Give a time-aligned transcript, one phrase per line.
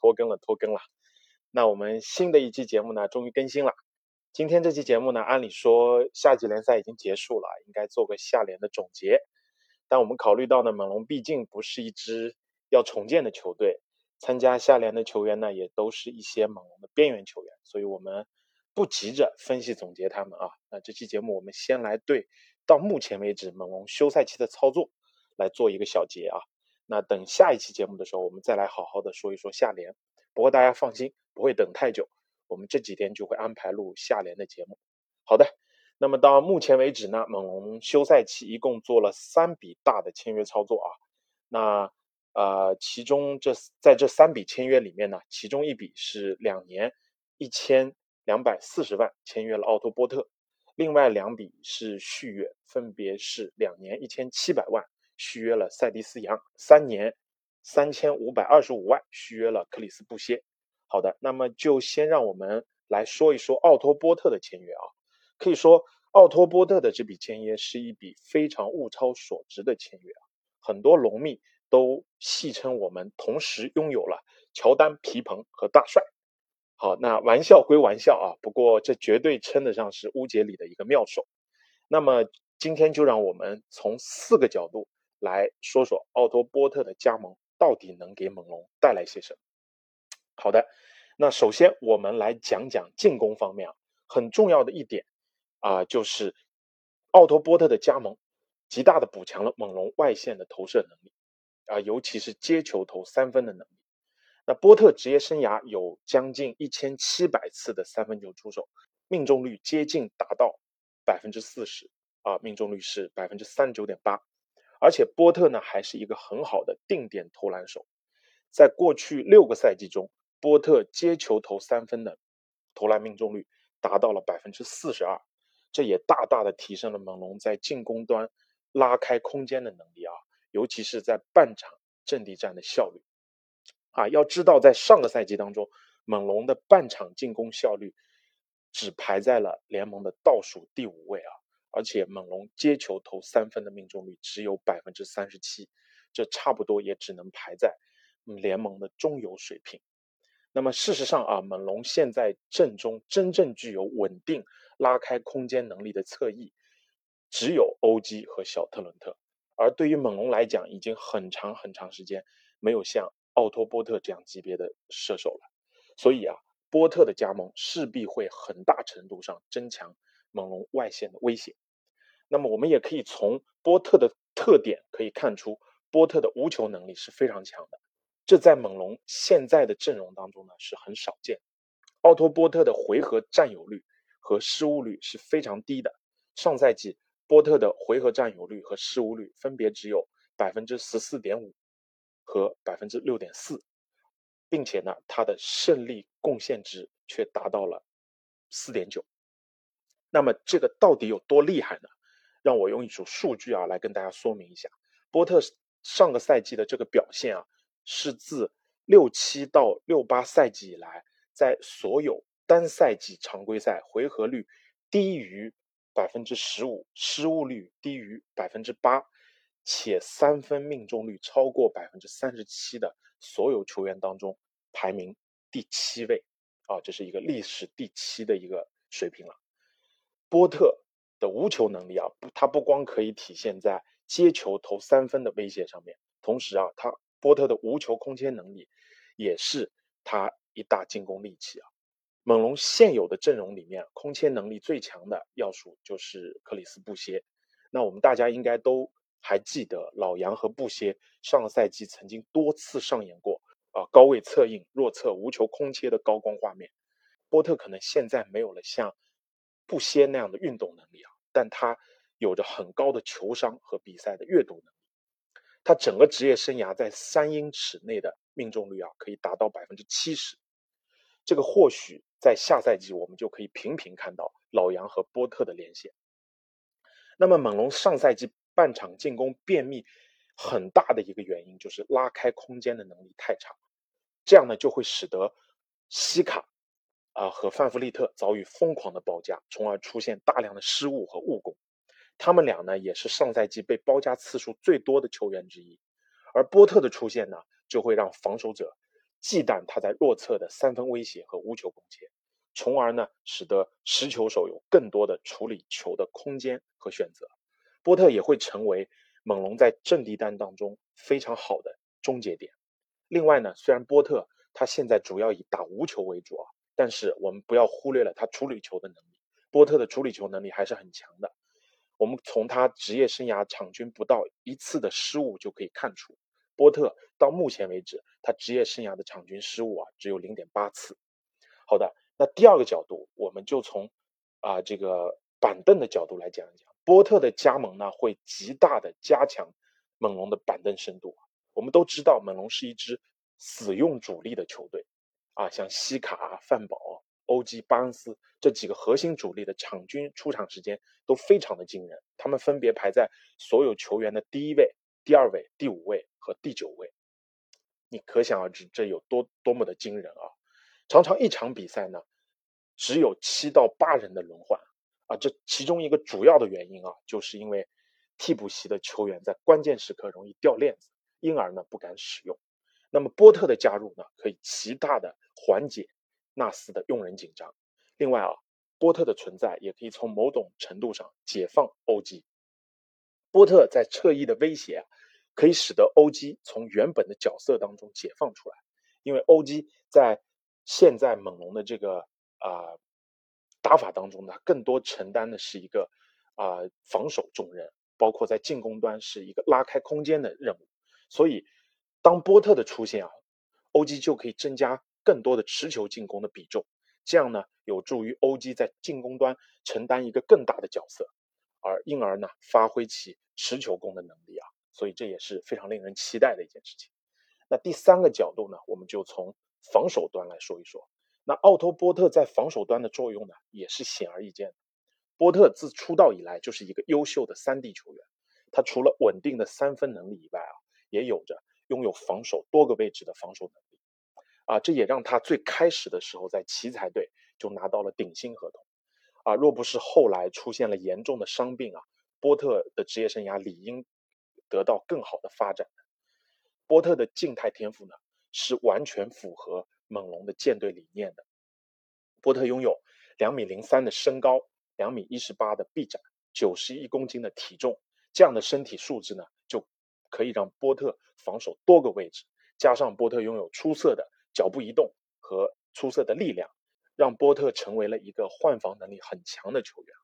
[0.00, 0.80] 拖更了，拖更了。
[1.50, 3.72] 那我们新的一期节目呢，终于更新了。
[4.32, 9.18] 今天这期节目呢，按理说夏季联赛已经结束了，应该做个下联的总结。
[9.88, 12.36] 但我们考虑到呢，猛龙毕竟不是一支
[12.68, 13.80] 要重建的球队，
[14.20, 18.24] 参加下联的球员呢，也都是一些猛龙的边缘球员，所以我们
[18.72, 20.48] 不急着分析总结他们啊。
[20.70, 22.28] 那这期节目我们先来对
[22.66, 24.90] 到目前为止猛龙休赛期的操作
[25.36, 26.38] 来做一个小结啊。
[26.90, 29.94] 那等下一期节目的时候，我们再来好好的说一说下联。
[30.34, 32.08] 不过大家放心，不会等太久，
[32.48, 34.76] 我们这几天就会安排录下联的节目。
[35.22, 35.46] 好的，
[35.98, 40.90] 那么到目前为止呢，猛龙休赛期一共做了三笔大的签约操作啊。
[41.48, 41.92] 那
[42.32, 46.92] 呃，其中这在这三笔签约里面呢，其中一笔是两年
[47.38, 47.94] 一千
[48.24, 50.28] 两百四十万签约了奥托波特，
[50.74, 54.84] 另外两笔是续约，分别是两年一千七百万。
[55.20, 57.14] 续约了塞迪斯·杨，三年
[57.62, 60.42] 三千五百二十五万续约了克里斯·布歇。
[60.86, 64.84] 好的，那么就先让我们来说一说奥托波特的签约啊。
[65.36, 70.22] 可以说，奥托波特的这笔签约是一笔非常物超所值的签约啊。
[70.58, 71.38] 很多龙迷
[71.68, 76.02] 都戏称我们同时拥有了乔丹、皮蓬和大帅。
[76.76, 81.26] 好，那玩笑归玩笑啊，不过这绝对称得上是乌杰里的一个妙手。
[81.88, 82.24] 那么
[82.58, 84.88] 今天就让我们从四个角度。
[85.20, 89.38] 来说说奥托波特的加盟到底能给猛龙带来些什么？
[90.34, 90.66] 好的，
[91.16, 93.76] 那首先我们来讲讲进攻方面啊，
[94.08, 95.04] 很重要的一点
[95.58, 96.34] 啊，就是
[97.10, 98.16] 奥托波特的加盟
[98.68, 101.12] 极大的补强了猛龙外线的投射能力
[101.66, 103.76] 啊，尤其是接球投三分的能力。
[104.46, 108.68] 那波特职业生涯有将近一千七百次的三分球出手，
[109.06, 110.58] 命中率接近达到
[111.04, 111.90] 百分之四十
[112.22, 114.22] 啊，命中率是百分之三十九点八。
[114.80, 117.86] 而且波特呢，还是一个很好的定点投篮手，
[118.50, 120.10] 在过去六个赛季中，
[120.40, 122.18] 波特接球投三分的
[122.74, 123.46] 投篮命中率
[123.80, 125.20] 达到了百分之四十二，
[125.70, 128.30] 这也大大的提升了猛龙在进攻端
[128.72, 130.14] 拉开空间的能力啊，
[130.50, 131.70] 尤其是在半场
[132.06, 133.02] 阵地战的效率
[133.90, 134.08] 啊。
[134.08, 135.68] 要知道，在上个赛季当中，
[136.06, 137.94] 猛龙的半场进攻效率
[138.72, 141.39] 只排在了联盟的倒数第五位啊。
[141.72, 145.68] 而且猛龙接球投三分的命中率只有百分之三十七，
[146.12, 147.76] 这差不多也只能排在
[148.24, 149.80] 联盟的中游水平。
[150.52, 154.44] 那么事实上啊，猛龙现在阵中真正具有稳定
[154.78, 156.52] 拉开空间能力的侧翼，
[157.30, 159.16] 只有欧基和小特伦特。
[159.54, 162.24] 而对于猛龙来讲，已经很长很长时间
[162.58, 165.52] 没有像奥托波特这样级别的射手了。
[165.96, 166.34] 所以啊，
[166.68, 169.94] 波特的加盟势必会很大程度上增强。
[170.32, 171.56] 猛龙外线的威胁，
[172.28, 175.58] 那么我们也可以从波特的特点可以看出，
[175.90, 177.80] 波特的无球能力是非常强的，
[178.26, 181.40] 这在猛龙现在的阵容当中呢是很少见。
[182.02, 183.84] 奥托波特的回合占有率
[184.20, 185.92] 和失误率是非常低的，
[186.36, 191.54] 上赛季波特的回合占有率和失误率分别只有百分之十四点五
[192.22, 193.62] 和百分之六点四，
[194.48, 197.84] 并且呢他的胜利贡献值却达到了
[198.48, 199.04] 四点九。
[200.10, 201.88] 那么这个到底有多厉害呢？
[202.42, 204.68] 让我用一组数据啊来跟大家说明一下。
[205.10, 205.40] 波特
[205.82, 207.46] 上个赛季的这个表现啊，
[207.84, 208.52] 是自
[208.84, 214.46] 六七到六八赛季以来，在所有单赛季常规赛回合率
[214.90, 215.52] 低于
[215.92, 219.04] 百分之十五、失误率低于百分之八，
[219.64, 224.38] 且三分命中率超过百分之三十七的所有球员当中
[224.72, 225.14] 排名
[225.50, 226.24] 第七位
[226.66, 229.39] 啊，这是一个历史第七的一个水平了。
[230.30, 230.80] 波特
[231.18, 236.90] 的无球能力啊，不他不光可以体现在接球投三分的威胁上面，同时啊，他
[237.20, 238.68] 波特的无球空间能力
[239.16, 239.70] 也是
[240.04, 241.68] 他一大进攻利器啊。
[242.22, 247.24] 猛龙现有的阵容里面，空切能力最强的要数就是克里斯布歇。
[247.70, 248.90] 那我们大家应该都
[249.20, 253.40] 还记得，老杨和布歇上赛季曾经多次上演过
[253.72, 256.70] 啊高位策应、弱侧无球空切的高光画面。
[257.28, 258.94] 波特可能现在没有了像
[259.70, 261.78] 布歇那样的运动能力啊，但他
[262.18, 264.76] 有着很高的球商和比赛的阅读能力。
[265.62, 270.36] 他整个职业生涯在三英尺内的命中率啊，可以达到百分之七十。
[271.24, 275.92] 这个或许在下赛季我们就可以频频看到老杨和波特的连线。
[277.16, 279.86] 那么猛龙上赛季半场进攻便秘
[280.36, 283.54] 很大的一个原因就是拉开空间的能力太差，
[284.24, 285.32] 这样呢就会使得
[285.88, 286.48] 西卡
[287.12, 291.56] 啊和范弗利特遭遇疯狂的包夹，从而出现大量的失误和误攻。
[292.18, 295.78] 他们俩呢也是上赛季被包夹次数最多的球员之一，
[296.34, 298.76] 而波特的出现呢就会让防守者
[299.20, 302.06] 忌惮他在弱侧的三分威胁和无球攻切。
[302.52, 307.26] 从而呢，使得持球手有更多的处理球的空间和选择。
[307.82, 308.90] 波特也会成为
[309.22, 312.52] 猛龙在阵地战当中非常好的终结点。
[313.08, 316.44] 另外呢，虽然波特他现在主要以打无球为主啊，
[316.80, 319.18] 但是我们不要忽略了他处理球的能力。
[319.50, 321.30] 波特的处理球能力还是很强的。
[321.98, 326.16] 我们从他职业生涯场均不到一次的失误就可以看出，
[326.56, 330.96] 波特到目前为止他职业生涯的场均失误啊只有零点八次。
[331.66, 331.94] 好的。
[332.16, 333.90] 那第二个角度，我们就从
[334.40, 339.52] 啊这个板凳的角度来讲一讲，波特的加盟呢，会极大的加强
[339.98, 341.14] 猛龙的板凳深度。
[341.52, 342.98] 我们都知道，猛龙是一支
[343.36, 344.79] 死用主力的球队，
[345.34, 356.92] 啊，像西卡、范宝、欧基、巴恩斯这几个核心主力的场均出场时间都非常的惊人，他们分别排在所有球员的第一位、第二位、第五位和第九位。
[357.88, 360.30] 你可想而知，这有多多么的惊人啊！
[360.88, 362.00] 常常一场比赛呢，
[362.76, 364.60] 只有七到八人的轮换
[365.06, 367.68] 啊，这其中一个主要的原因啊，就是因为
[368.16, 372.38] 替补席的球员在关键时刻容易掉链子，因而呢不敢使用。
[372.90, 375.88] 那么波特的加入呢，可以极大的缓解
[376.34, 377.54] 纳斯的用人紧张。
[377.96, 378.34] 另外啊，
[378.78, 382.24] 波特的存在也可以从某种程度上解放欧基。
[383.30, 384.84] 波特在侧翼的威胁啊，
[385.34, 388.56] 可以使得欧基从原本的角色当中解放出来，
[389.02, 390.20] 因为欧基在
[390.64, 392.74] 现在猛龙的这个啊
[393.62, 395.88] 打法当中呢，更多承担的是一个
[396.34, 400.66] 啊防守重任，包括在进攻端是一个拉开空间的任务。
[401.08, 401.44] 所以，
[402.02, 403.10] 当波特的出现啊，
[403.72, 406.64] 欧基就可以增加更多的持球进攻的比重，
[407.04, 411.06] 这样呢有助于欧基在进攻端承担一个更大的角色，
[411.60, 414.46] 而因而呢发挥其持球攻的能力啊。
[414.72, 416.90] 所以这也是非常令人期待的一件事情。
[417.48, 419.34] 那第三个角度呢，我们就从。
[419.74, 420.88] 防守端来说一说，
[421.22, 424.54] 那奥托波特在防守端的作用呢，也是显而易见的。
[425.18, 428.02] 波特自出道以来就是一个优秀的三 D 球员，
[428.52, 430.54] 他除了稳定的三分能力以外啊，
[430.88, 433.78] 也有着拥有防守多个位置的防守能力，
[434.44, 438.60] 啊，这也让他最开始的时候在奇才队就拿到了顶薪合同，
[439.22, 441.80] 啊，若不是后来出现了严重的伤病啊，
[442.18, 443.86] 波特的职业生涯理应
[444.48, 445.66] 得到更好的发展。
[446.66, 447.94] 波特的静态天赋呢？
[448.32, 451.26] 是完全符合猛龙的舰队理念的。
[452.20, 452.80] 波特拥有
[453.18, 454.40] 两米零三的身高，
[454.76, 456.00] 两米一十八的臂展，
[456.32, 457.80] 九十一公斤的体重，
[458.12, 459.66] 这样的身体素质呢，就
[460.10, 462.24] 可以让波特防守多个位置。
[462.58, 466.50] 加上波特拥有出色的脚步移动和出色的力量，
[466.94, 469.96] 让波特成为了一个换防能力很强的球员。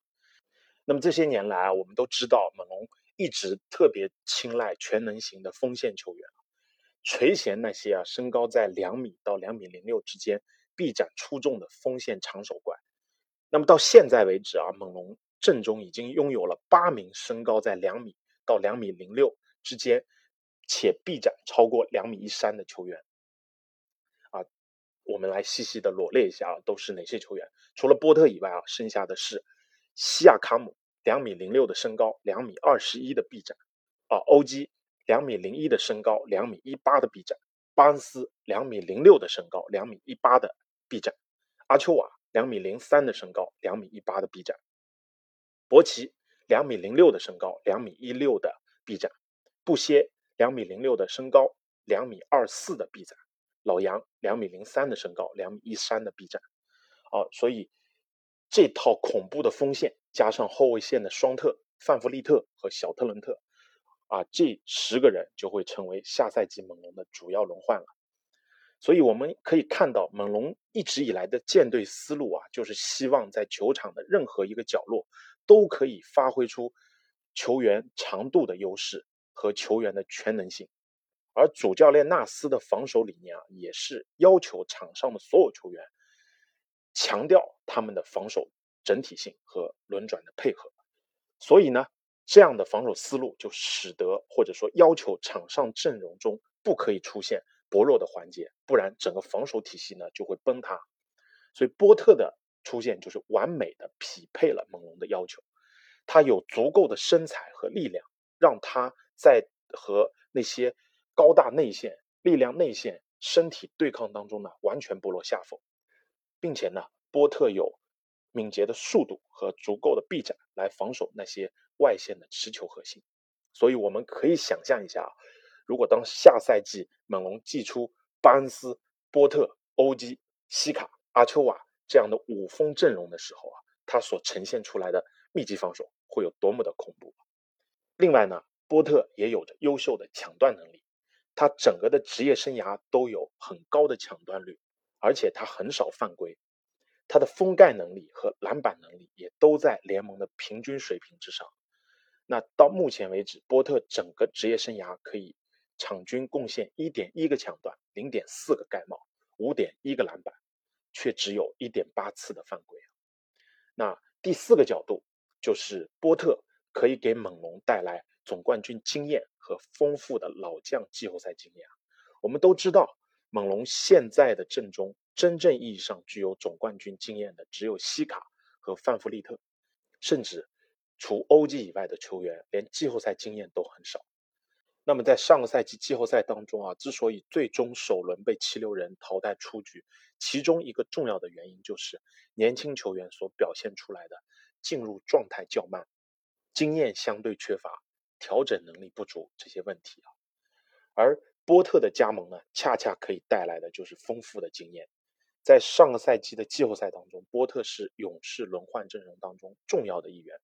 [0.87, 6.27] 那么这些年来啊，我们都知道猛龙一直特别青睐全能型的锋线球员。
[7.03, 10.41] 垂涎那些啊，身高在两米到两米零六之间，
[10.75, 12.77] 臂展出众的锋线长手怪。
[13.51, 19.37] 那么到现在为止啊，猛龙阵中已经拥有了八名身高在两米到两米零六
[19.67, 20.05] 之间，
[20.69, 22.97] 且臂展超过两米一三的球员。
[24.31, 24.47] 啊，
[25.03, 27.45] 我们来细细的罗列一下啊，都是哪些球员？
[27.75, 29.43] 除了波特以外啊，剩下的是
[29.97, 33.59] 西亚卡姆，两米零六的身高，两米二十一的臂展。
[34.07, 34.71] 啊，欧基。
[35.07, 37.39] 两米零一的身高，两米一八的臂展；
[37.77, 40.57] 巴恩斯两米零六的身高，两米一八的
[40.89, 41.15] 臂展；
[41.69, 44.57] 阿丘瓦两米零三的身高，两米一八的臂展；
[45.69, 46.13] 博奇
[46.49, 48.53] 两米零六的身高，两米一六的
[48.85, 49.09] 臂展；
[49.67, 51.57] 布歇两米零六的身高，
[51.87, 53.19] 两米二四的臂展；
[53.65, 56.41] 老杨两米零三的身高，两米一三的臂展。
[57.11, 57.69] 啊，所以
[58.49, 63.41] 这套恐怖的锋线加上后卫线的双特范弗利特和小特伦特。
[64.07, 67.87] 啊，这十个人就会成为下赛季猛龙的主要轮换了。
[68.79, 75.09] 所以我们可以看到，猛龙一直以来的建队思路啊，就是希望在球场的任何一个角落
[75.45, 76.73] 都可以发挥出
[77.35, 79.05] 球员长度的优势
[79.37, 80.69] 和球员的全能性。
[81.35, 85.85] 而主教练纳斯的防守理念啊，也是要求场上的所有球员
[86.95, 88.51] 强调他们的防守
[88.83, 90.73] 整体性和轮转的配合。
[91.39, 91.85] 所以呢，
[92.25, 100.81] 这样的防守思路就使得或者说要求场上阵容中不可以出现薄弱的环节，不然整个防守体系呢就会崩塌。
[101.53, 105.43] 所以波特的出现就是完美的匹配了猛龙的要求，
[106.07, 108.03] 他有足够的身材和力量，
[108.39, 110.75] 让他在和那些
[111.15, 115.59] 高大内线、力量内线、身体对抗当中呢完全不落下风，
[116.41, 117.79] 并且呢，波特有。
[118.33, 123.03] 敏捷的速度和足够的臂展来防守那些外线的持球核心，
[123.55, 125.09] 所以我们可以想象一下啊，
[125.67, 128.79] 如果当下赛季猛龙祭出巴恩斯、
[129.11, 130.21] 波特、欧基、
[130.51, 131.59] 西卡、阿丘瓦
[131.89, 133.57] 这样的五锋阵容的时候啊，
[133.87, 137.15] 他所呈现出来的密集防守会有多么的恐怖？
[137.97, 140.83] 另外呢，波特也有着优秀的抢断能力，
[141.35, 144.59] 他整个的职业生涯都有很高的抢断率，
[144.99, 146.37] 而且他很少犯规。
[147.09, 151.47] 他的封盖能力和篮板能力也都在联盟的平均水平之上。
[152.27, 155.37] 那到目前为止，波特整个职业生涯可以
[155.79, 158.99] 场均贡献一点一个抢断、零点四个盖帽、
[159.37, 160.35] 五点一个篮板，
[160.93, 162.81] 却只有一点八次的犯规。
[163.77, 165.05] 那第四个角度
[165.41, 166.43] 就是波特
[166.73, 171.67] 可以给猛龙带来总冠军经验和丰富的老将季后赛经验。
[172.21, 172.99] 我们都知道，
[173.31, 174.95] 猛龙现在的阵中。
[175.15, 178.21] 真正意义上具有总冠军经验的只有西卡
[178.61, 179.39] 和范弗利特，
[179.99, 180.47] 甚至
[180.99, 184.05] 除欧记以外的球员连季后赛经验都很少。
[184.85, 189.87] 那么在上个赛季季后赛当中啊，之所以最终首轮被七六人淘汰出局，
[190.19, 192.03] 其中一个重要的原因就是
[192.35, 194.23] 年轻球员所表现出来的
[194.61, 195.89] 进入状态较慢、
[196.53, 197.83] 经验相对缺乏、
[198.19, 200.09] 调整能力不足这些问题啊。
[200.95, 204.89] 而波特的加盟呢，恰恰可以带来的就是丰富的经验。
[205.43, 210.37] 在上个赛季的季后赛当中，波特是勇士轮换阵容当中重要的一员。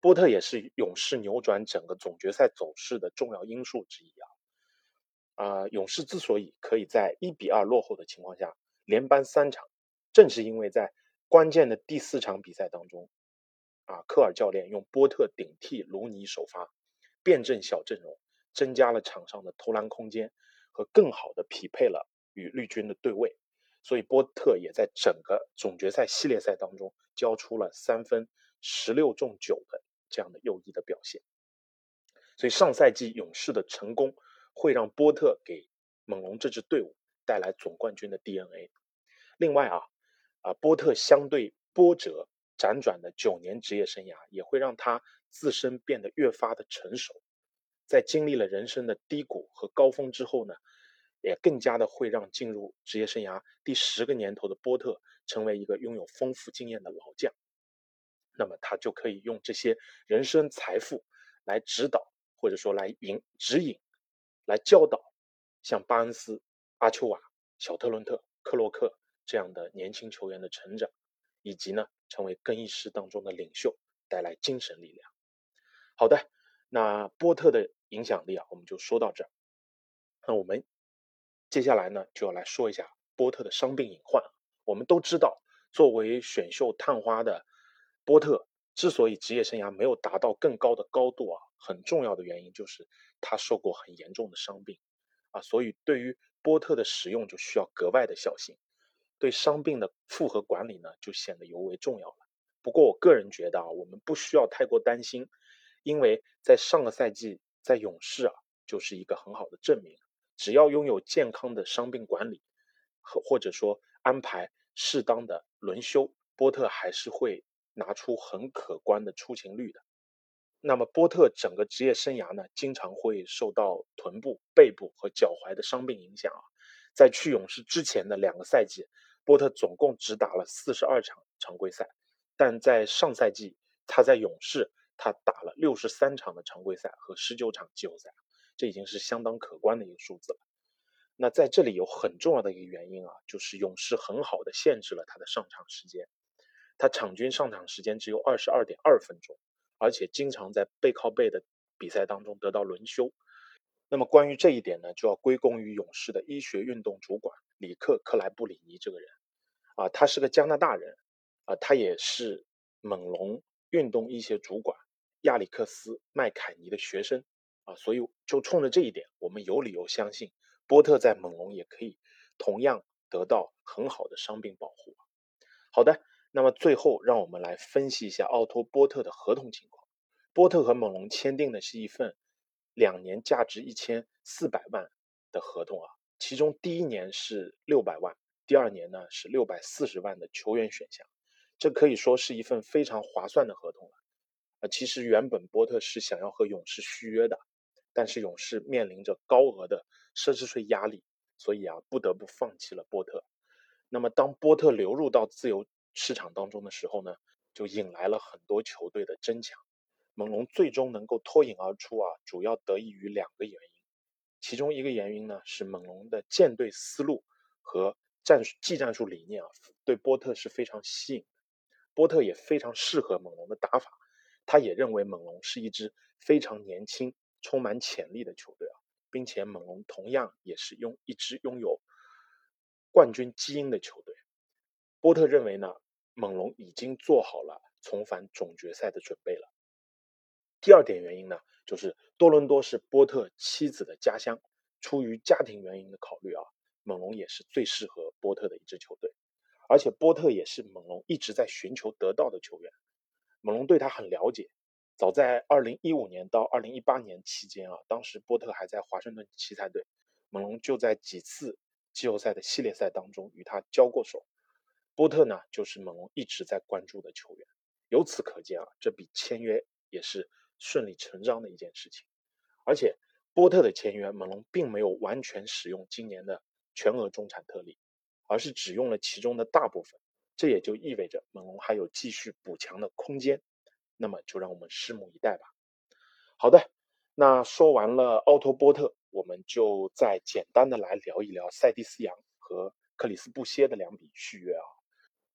[0.00, 5.46] 波特也是勇士扭转整个总决赛走势的重要因素之一啊！
[5.46, 8.54] 啊，勇士之所以可以在一比二落后的情况下
[8.84, 9.66] 连扳三场，
[10.12, 10.92] 正是因为在
[11.28, 13.08] 关键的第四场比赛当中，
[13.86, 16.70] 啊，科尔教练用波特顶替卢尼首发，
[17.24, 18.16] 辩证小阵容，
[18.52, 20.30] 增加了场上的投篮空间
[20.70, 23.36] 和更好的匹配了与绿军的对位。
[23.82, 28.28] 所以波特也在整个总决赛系列赛当中交出了三分
[28.60, 31.20] 十六中九的这样的优异的表现。
[32.36, 34.14] 所以上赛季勇士的成功
[34.54, 35.68] 会让波特给
[36.04, 38.70] 猛龙这支队伍带来总冠军的 DNA。
[39.36, 39.82] 另外啊
[40.40, 45.02] 啊，波特相对波折辗转的九年职业生涯也会让他
[45.34, 47.12] 自身变得越发的成熟。
[47.84, 50.54] 在经历了人生的低谷和高峰之后呢？
[51.26, 57.32] 也更加的会让进入职业生涯第十个年头的波特成为一个拥有丰富经验的老将，
[58.36, 59.74] 那么他就可以用这些
[60.06, 61.02] 人生财富
[61.44, 63.80] 来指导，或者说来引指引，
[64.44, 65.00] 来教导
[65.62, 66.42] 像巴恩斯、
[66.76, 67.18] 阿丘瓦、
[67.58, 70.90] 小特伦特、克洛克这样的年轻球员的成长，
[71.40, 73.74] 以及呢成为更衣室当中的领袖，
[74.10, 75.13] 带来精神力量。
[75.94, 76.30] 好的，
[76.68, 79.30] 那波特的影响力啊，我们就说到这儿。
[80.26, 80.64] 那我们。
[81.50, 84.20] 接下来呢，就要来说一下波特的伤病隐患。
[84.64, 85.40] 我们都知道，
[85.72, 87.46] 作为选秀探花的
[88.04, 92.88] 波特，之所以职业生涯没有达到更高的高度啊，很重要的原因就是
[93.20, 94.80] 他受过很严重的伤病
[95.30, 95.42] 啊。
[95.42, 98.58] 所以对于波特的使用就需要格外的小心，
[99.20, 102.16] 对伤病的复合管理呢，就显得尤为重要了。
[102.62, 105.28] 不过我个人觉得啊，我们不需要太过担心，
[105.84, 108.34] 因为在上个赛季在勇士啊，
[108.66, 109.96] 就是一个很好的证明。
[110.36, 112.42] 只要拥有健康的伤病管理，
[113.00, 119.80] 和或者说安排适当的轮休，波特还是会拿出很可观的出勤率的。
[120.60, 126.40] 那么波特整个职业生涯呢，经常会受到臀部、背部和脚踝的伤病影响啊。
[126.94, 128.88] 在去勇士之前的两个赛季，
[129.24, 131.88] 波特总共只打了四十二场常规赛，
[132.36, 138.10] 但在上赛季他在勇士，他打了六十三场的常规赛和十九场季后赛。
[138.56, 140.38] 这已经是相当可观的一个数字了。
[141.16, 146.06] 那在这里有很重要的一个原因啊，就是勇士很好的限制了他的上场时间，
[146.78, 149.36] 他场均上场时间只有二十二点二分钟，
[149.78, 151.42] 而且经常在背靠背的
[151.78, 153.12] 比赛当中得到轮休。
[153.88, 159.08] 那么关于这一点呢，就要归功于勇士的医学运动主管里克克莱布里尼这个人，
[159.74, 160.96] 啊，他是个加拿大人，
[161.44, 162.44] 啊，他也是
[162.80, 164.78] 猛龙运动医学主管
[165.24, 167.24] 亚历克斯麦凯尼的学生，
[167.64, 170.30] 啊，所以就冲着这一点，我们有理由相信
[170.66, 171.98] 波特在猛龙也可以
[172.36, 174.94] 同样得到很好的伤病保护。
[175.72, 179.88] 好的，那么最后让我们来分析一下奥托波特的合同情况。
[180.34, 182.14] 波特和猛龙签订的是一份
[182.74, 184.90] 两年价值一千四百万
[185.32, 185.88] 的合同啊。
[186.18, 188.14] 其中第一年是六百万，
[188.46, 191.06] 第二年呢是六百四十万的球员选项，
[191.58, 194.03] 这可以说是一份非常划算的合同了。
[194.68, 197.38] 其实原本波特是想要和勇士续约的，
[197.92, 201.02] 但是勇士面临着高额的奢侈税压力，
[201.36, 203.24] 所以啊不得不放弃了波特。
[203.88, 207.14] 那么当波特流入到自由市场当中的时候呢，
[207.52, 209.58] 就引来了很多球队的争抢。
[210.14, 213.82] 猛龙最终能够脱颖而出啊，主要得益于两个原因。
[214.40, 217.24] 其中一个原因呢，是猛龙的建队思路
[217.62, 219.48] 和战术技战术理念啊，
[219.84, 221.26] 对波特是非常吸引的。
[221.94, 223.90] 波特也非常适合猛龙的打法，
[224.46, 228.76] 他也认为猛龙是一支非常年轻、充满潜力的球队啊，
[229.10, 231.80] 并且猛龙同样也是拥一支拥有
[232.90, 234.14] 冠军基因的球队。
[235.00, 235.74] 波特认为呢，
[236.14, 239.52] 猛龙已经做好了重返总决赛的准备了。
[240.60, 241.38] 第二点原因呢？
[241.66, 244.38] 就是多伦多是波特妻子的家乡，
[244.82, 246.42] 出于家庭原因的考虑啊，
[246.82, 249.10] 猛龙也是最适合波特的一支球队，
[249.66, 252.70] 而且波特也是猛龙一直在寻求得到的球员，
[253.44, 254.48] 猛龙对他很了解，
[254.96, 259.86] 早在2015年到2018年期间啊，当时波特还在华盛顿奇才队，
[260.30, 261.58] 猛龙就在几次
[261.92, 264.24] 季后赛的系列赛当中与他交过手，
[264.94, 267.46] 波特呢就是猛龙一直在关注的球员，
[267.90, 270.30] 由此可见啊，这笔签约也是。
[270.60, 272.06] 顺理成章的一件事情，
[272.64, 272.96] 而且
[273.34, 276.42] 波特的签约，猛龙并没有完全使用今年的
[276.74, 277.76] 全额中产特例，
[278.28, 280.00] 而是只用了其中的大部分，
[280.36, 283.42] 这也就意味着猛龙还有继续补强的空间。
[283.96, 285.46] 那么就让我们拭目以待吧。
[286.36, 286.68] 好的，
[287.14, 294.66] 那说完了奥托波特，我们就再简单的来聊一聊塞蒂斯杨和克里斯布歇的两笔续约啊。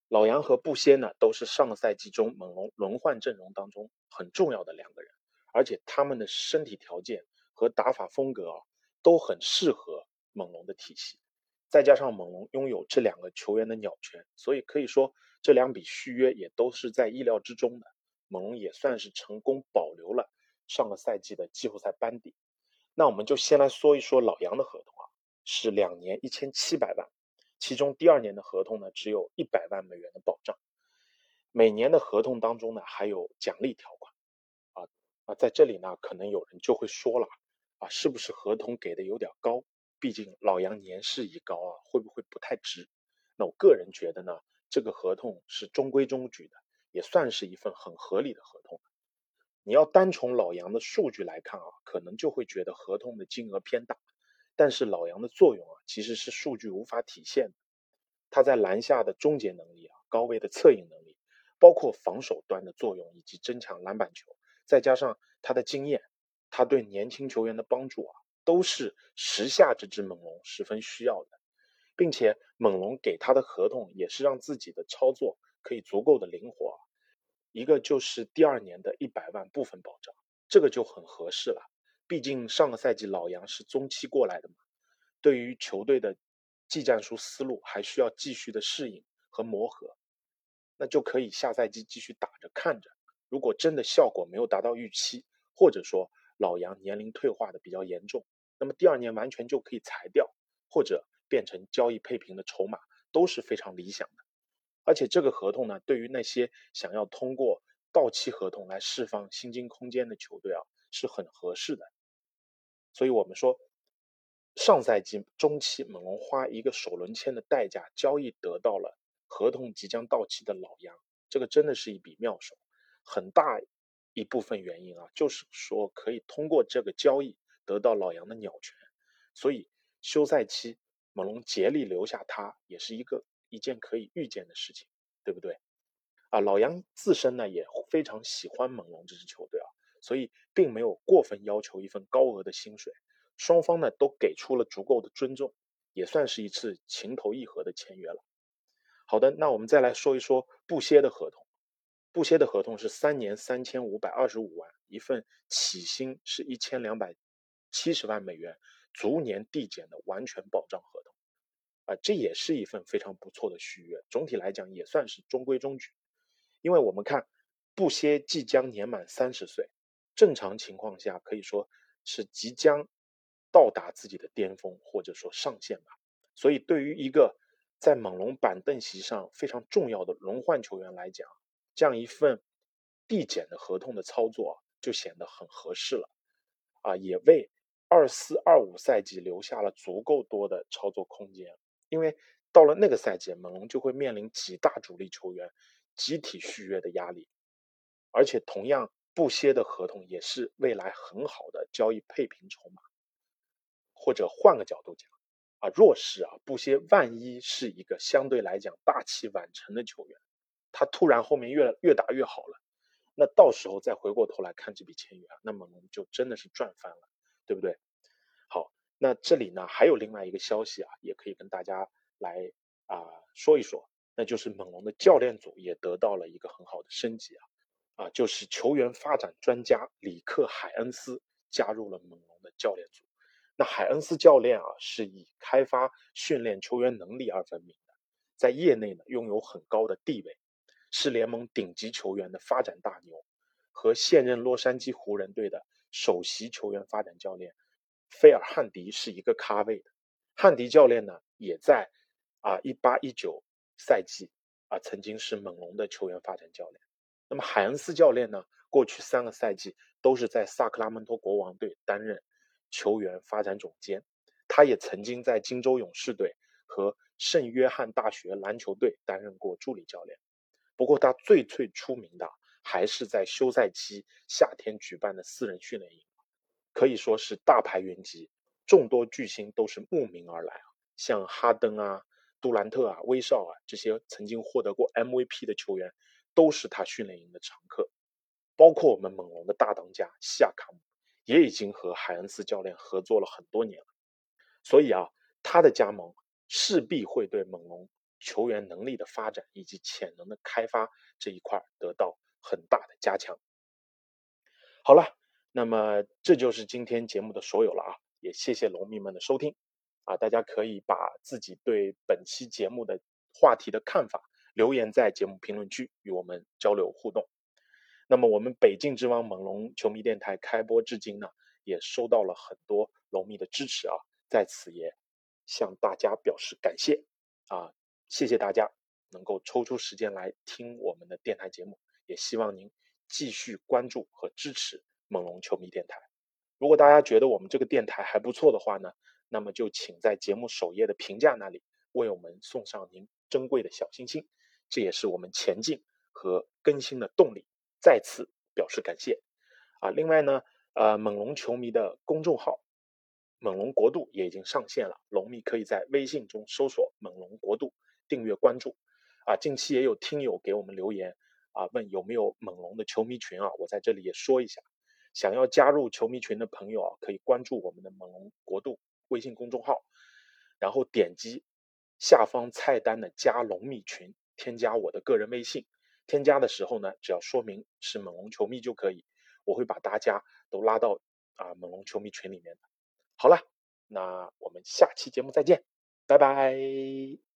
[0.10, 5.12] 老杨和布歇呢，都是上个赛季中猛龙轮换阵容当中很重要的两个人，
[5.54, 8.62] 而且他们的身体条件和打法风格啊，
[9.02, 11.18] 都很适合猛龙的体系。
[11.70, 17.86] 再加上猛龙拥有这两个球员的鸟权，所以可以说这两笔续约也都是在意料之中的。
[18.28, 20.30] 猛龙也算是成功保留了
[20.68, 22.36] 上个赛季的季后赛班底。
[22.96, 25.06] 那我们就先来说一说老杨的合同啊，
[25.46, 27.08] 是两年一千七百万。
[27.60, 30.58] 其中第二年的合同呢，只有一百万美元的保障，
[31.52, 34.14] 每年的合同当中呢，还有奖励条款，
[34.74, 34.90] 啊
[35.26, 37.28] 啊，在这里呢，可能有人就会说了，
[37.80, 39.64] 啊，是不是合同给的有点高？
[40.00, 42.88] 毕竟老杨年事已高啊，会不会不太值？
[43.36, 46.56] 那我个人觉得呢，这个合同是中规中矩的，
[46.92, 48.80] 也算是一份很合理的合同。
[49.64, 53.98] 你要单从老杨的数据来看啊，可能就会觉得合同的金额偏大。
[54.56, 57.54] 但是老杨的作用啊，其实是数据无法体现的。
[58.30, 61.18] 他在篮下的终结能力啊，高位的策应能力，
[61.60, 64.36] 包括防守端的作用以及争抢篮板球，
[64.66, 66.02] 再加上他的经验，
[66.50, 68.14] 他对年轻球员的帮助啊，
[68.50, 71.38] 都是时下这只猛龙十分需要的。
[72.00, 76.80] 并且猛龙给他的合同也是让自己的操作可以足够的灵活。
[77.52, 80.16] 一个就是第二年的一百万部分保障，
[80.48, 81.62] 这个就很合适了。
[82.08, 84.56] 毕竟上个赛季老杨是中期过来的嘛，
[85.20, 86.16] 对于球队的
[86.70, 89.98] 技战术思路还需要继续的适应和磨合，
[90.78, 92.90] 那就可以下赛季继续打着看着。
[93.28, 98.26] 如果真的效果没有达到预期，或者说老杨年龄退化的比较严重，
[98.60, 100.32] 那么第二年完全就可以裁掉，
[100.70, 102.78] 或者变成交易配平的筹码
[103.12, 104.24] 都是非常理想的。
[104.84, 111.86] 而且这个合同呢，对于那些想要通过到期合同来释放薪金空间的球队啊，是很合适的。
[112.92, 113.60] 所以我们说，
[114.56, 120.96] 上赛季中期猛龙花一个首轮签的代价交易得到了合同即将到期的老杨，
[121.30, 122.58] 这个真的是一笔妙手。
[123.04, 123.62] 很大
[124.14, 127.38] 一部分原因啊，就是说可以通过这个交易
[127.70, 128.76] 得到老杨的鸟权。
[129.36, 129.70] 所以
[130.02, 130.80] 休赛期
[131.14, 134.88] 猛龙竭力留下他，也是一个一件可以预见的事情，
[135.24, 135.60] 对不对？
[136.32, 139.68] 啊，老杨自身呢也非常喜欢猛龙这支球队啊。
[140.02, 142.92] 所以并没有过分要求一份高额的薪水，
[143.38, 145.54] 双方呢都给出了足够的尊重，
[145.94, 148.24] 也算是一次情投意合的签约了。
[149.06, 151.46] 好的，那我们再来说一说布歇的合同。
[152.12, 157.14] 布歇的合同是三年三千五百二十五万，一份起薪是一千两百
[157.72, 158.58] 七十万美元，
[158.94, 161.14] 逐年递减的完全保障合同。
[161.86, 164.04] 啊，这也是一份非常不错的续约。
[164.10, 165.90] 总体来讲也算是中规中矩，
[166.62, 167.28] 因为我们看
[167.74, 169.70] 布歇即将年满三十岁，
[170.16, 171.68] 正常情况下可以说
[172.06, 172.88] 是即将
[173.52, 175.92] 到达自己的巅峰或者说上限吧。
[176.36, 177.36] 所以对于一个
[177.80, 181.28] 在猛龙板凳席上非常重要的轮换球员来讲，
[181.74, 182.42] 这样一份
[183.08, 186.10] 递减的合同的操作就显得很合适了，
[186.82, 187.50] 啊，也为
[187.90, 191.58] 二四二五赛季留下了足够多的操作空间。
[191.90, 192.18] 因为
[192.54, 195.52] 到了那个赛季，猛龙就会面临几大主力球员
[195.96, 197.28] 集体续约的压力，
[198.12, 202.82] 而且同样不歇的合同也是未来很好的交易配平筹码。
[204.02, 205.10] 或者换个角度讲，
[205.60, 210.18] 啊，若是啊不歇万一是一个相对来讲大器晚成的球员，
[210.72, 212.62] 他突然后面越越打越好了，
[213.14, 217.10] 那到时候再回过头来看这笔签约，那猛龙就真的是赚翻了，
[217.50, 217.76] 对不对？
[218.48, 218.72] 好。
[219.00, 222.52] 那这里呢，还有另外一个消息啊，也可以跟大家来
[222.86, 223.02] 啊
[223.34, 233.02] 说一说，那就是猛龙的教练组也得到了一个很好的升级啊，啊，就是球员发展专家里克海恩斯加入了猛龙的教练组。
[233.56, 237.94] 那海恩斯教练啊，是以开发训练球员能力而闻名的，
[238.36, 240.38] 在业内呢拥有很高的地位，
[240.92, 243.26] 是联盟顶级球员的发展大牛，
[243.72, 247.54] 和现任洛杉矶湖人队的首席球员发展教练。
[248.10, 249.92] 菲尔汉迪是一个咖位的，
[250.36, 251.90] 汉迪教练呢，也在
[252.42, 253.44] 啊一八一九
[253.78, 254.32] 赛季
[254.68, 256.82] 啊曾经是猛龙的球员发展教练。
[257.28, 262.20] 那么海恩斯教练呢，过去三个赛季都是在萨克拉门托国王队担任
[262.72, 264.04] 球员发展总监。
[264.48, 270.18] 他也曾经在金州勇士队和圣约翰大学篮球队担任过助理教练。
[270.76, 272.28] 不过他最最出名的
[272.72, 276.04] 还是在休赛期夏天举办的私人训练营。
[276.72, 278.30] 可以说是大牌云集，
[278.68, 282.06] 众多巨星都是慕名而来啊，像哈登啊、
[282.40, 285.92] 杜兰特啊、威少啊这些曾经获得过 MVP 的球员，
[286.36, 287.90] 都是他训练营的常客。
[288.56, 290.78] 包括我们猛龙的大当家西亚卡姆，
[291.26, 293.88] 也已经和海恩斯教练合作了很多年了。
[294.64, 295.10] 所以啊，
[295.42, 296.14] 他的加盟
[296.48, 303.38] 势必会对猛龙球员能力的发展以及潜能的开发这一块得到很大的加强。
[304.84, 305.16] 好了。
[305.52, 307.98] 那么这就是今天节目的所有了啊！
[308.20, 309.56] 也谢谢龙迷们的收听
[310.04, 310.16] 啊！
[310.16, 313.02] 大家可以把自己对本期节目的
[313.34, 314.22] 话题的看法
[314.54, 317.28] 留言在节目评论区与我们交流互动。
[318.08, 321.28] 那么我们北境之王猛龙球迷电台开播至今呢，
[321.64, 323.96] 也收到了很多龙迷的支持啊，
[324.30, 324.96] 在此也
[325.48, 327.04] 向大家表示感谢
[327.48, 327.74] 啊！
[328.08, 328.70] 谢谢大家
[329.10, 332.70] 能够抽出时间来听我们的电台节目，也希望您
[333.08, 334.84] 继续关注和支持。
[335.12, 336.00] 猛龙球迷电台，
[336.60, 338.92] 如果大家觉得我们这个电台还不错的话呢，
[339.28, 344.28] 那么就请在节目首页的评价那里为我们送上您珍贵的小心心，
[344.70, 347.46] 这也是我们前进和更新的动力。
[347.82, 349.20] 再次表示感谢
[349.80, 349.90] 啊！
[349.90, 350.44] 另外呢，
[350.74, 352.62] 呃，猛龙球迷的公众号
[353.42, 357.74] “猛龙国度”也已经上线了，龙迷可以在微信中搜索“猛龙国度”，
[358.08, 358.76] 订阅关注。
[359.26, 361.18] 啊，近期也有听友给我们留言
[361.60, 364.62] 啊，问有没有猛龙的球迷群啊，我在这里也说一下。
[365.14, 369.84] 想要加入球迷群的朋友啊，可以关注我们的猛龙国度微信公众号，
[370.60, 371.44] 然后点击
[371.98, 375.66] 下方菜单的加龙蜜群，添加我的个人微信。
[376.08, 379.04] 添加的时候呢，只要说明是猛龙球迷就可以，
[379.44, 381.00] 我会把大家都拉到
[381.36, 382.62] 啊猛龙球迷群里面的。
[383.16, 383.38] 好了，
[383.88, 385.64] 那我们下期节目再见，
[386.08, 387.29] 拜拜。